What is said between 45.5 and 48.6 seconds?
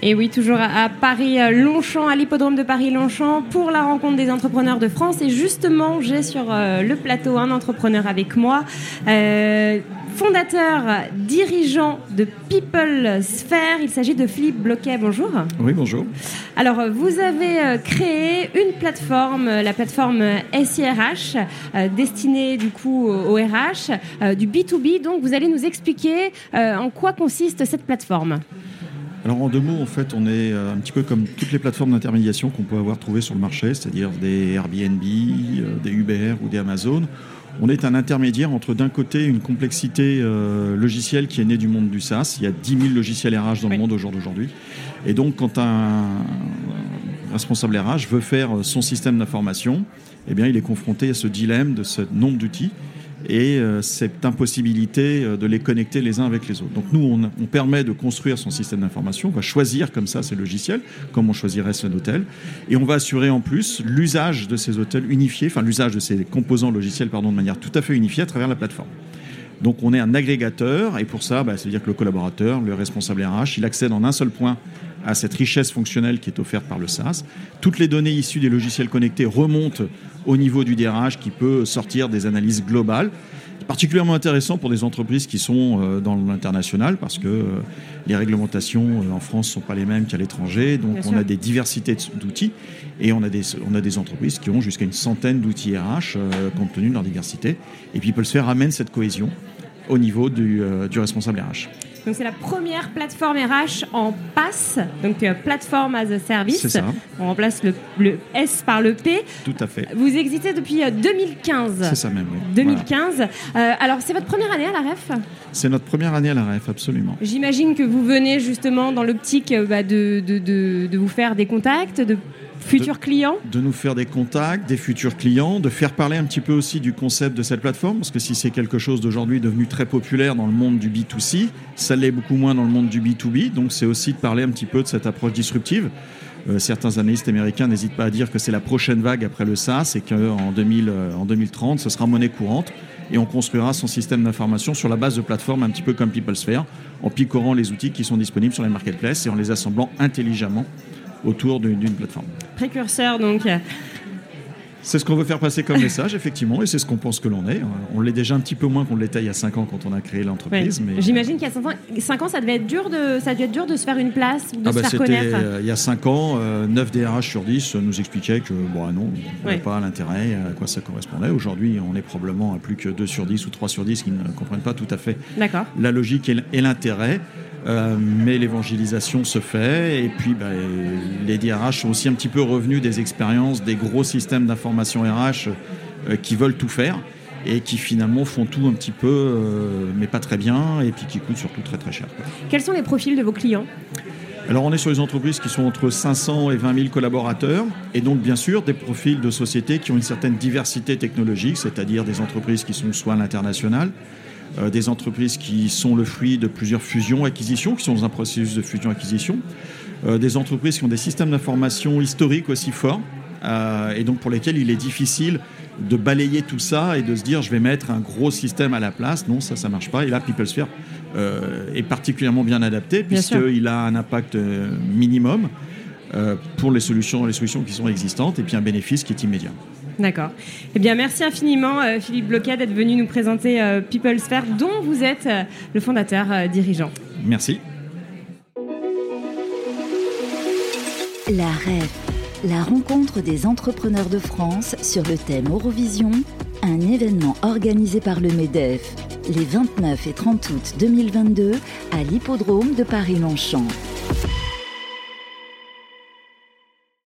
un responsable RH veut faire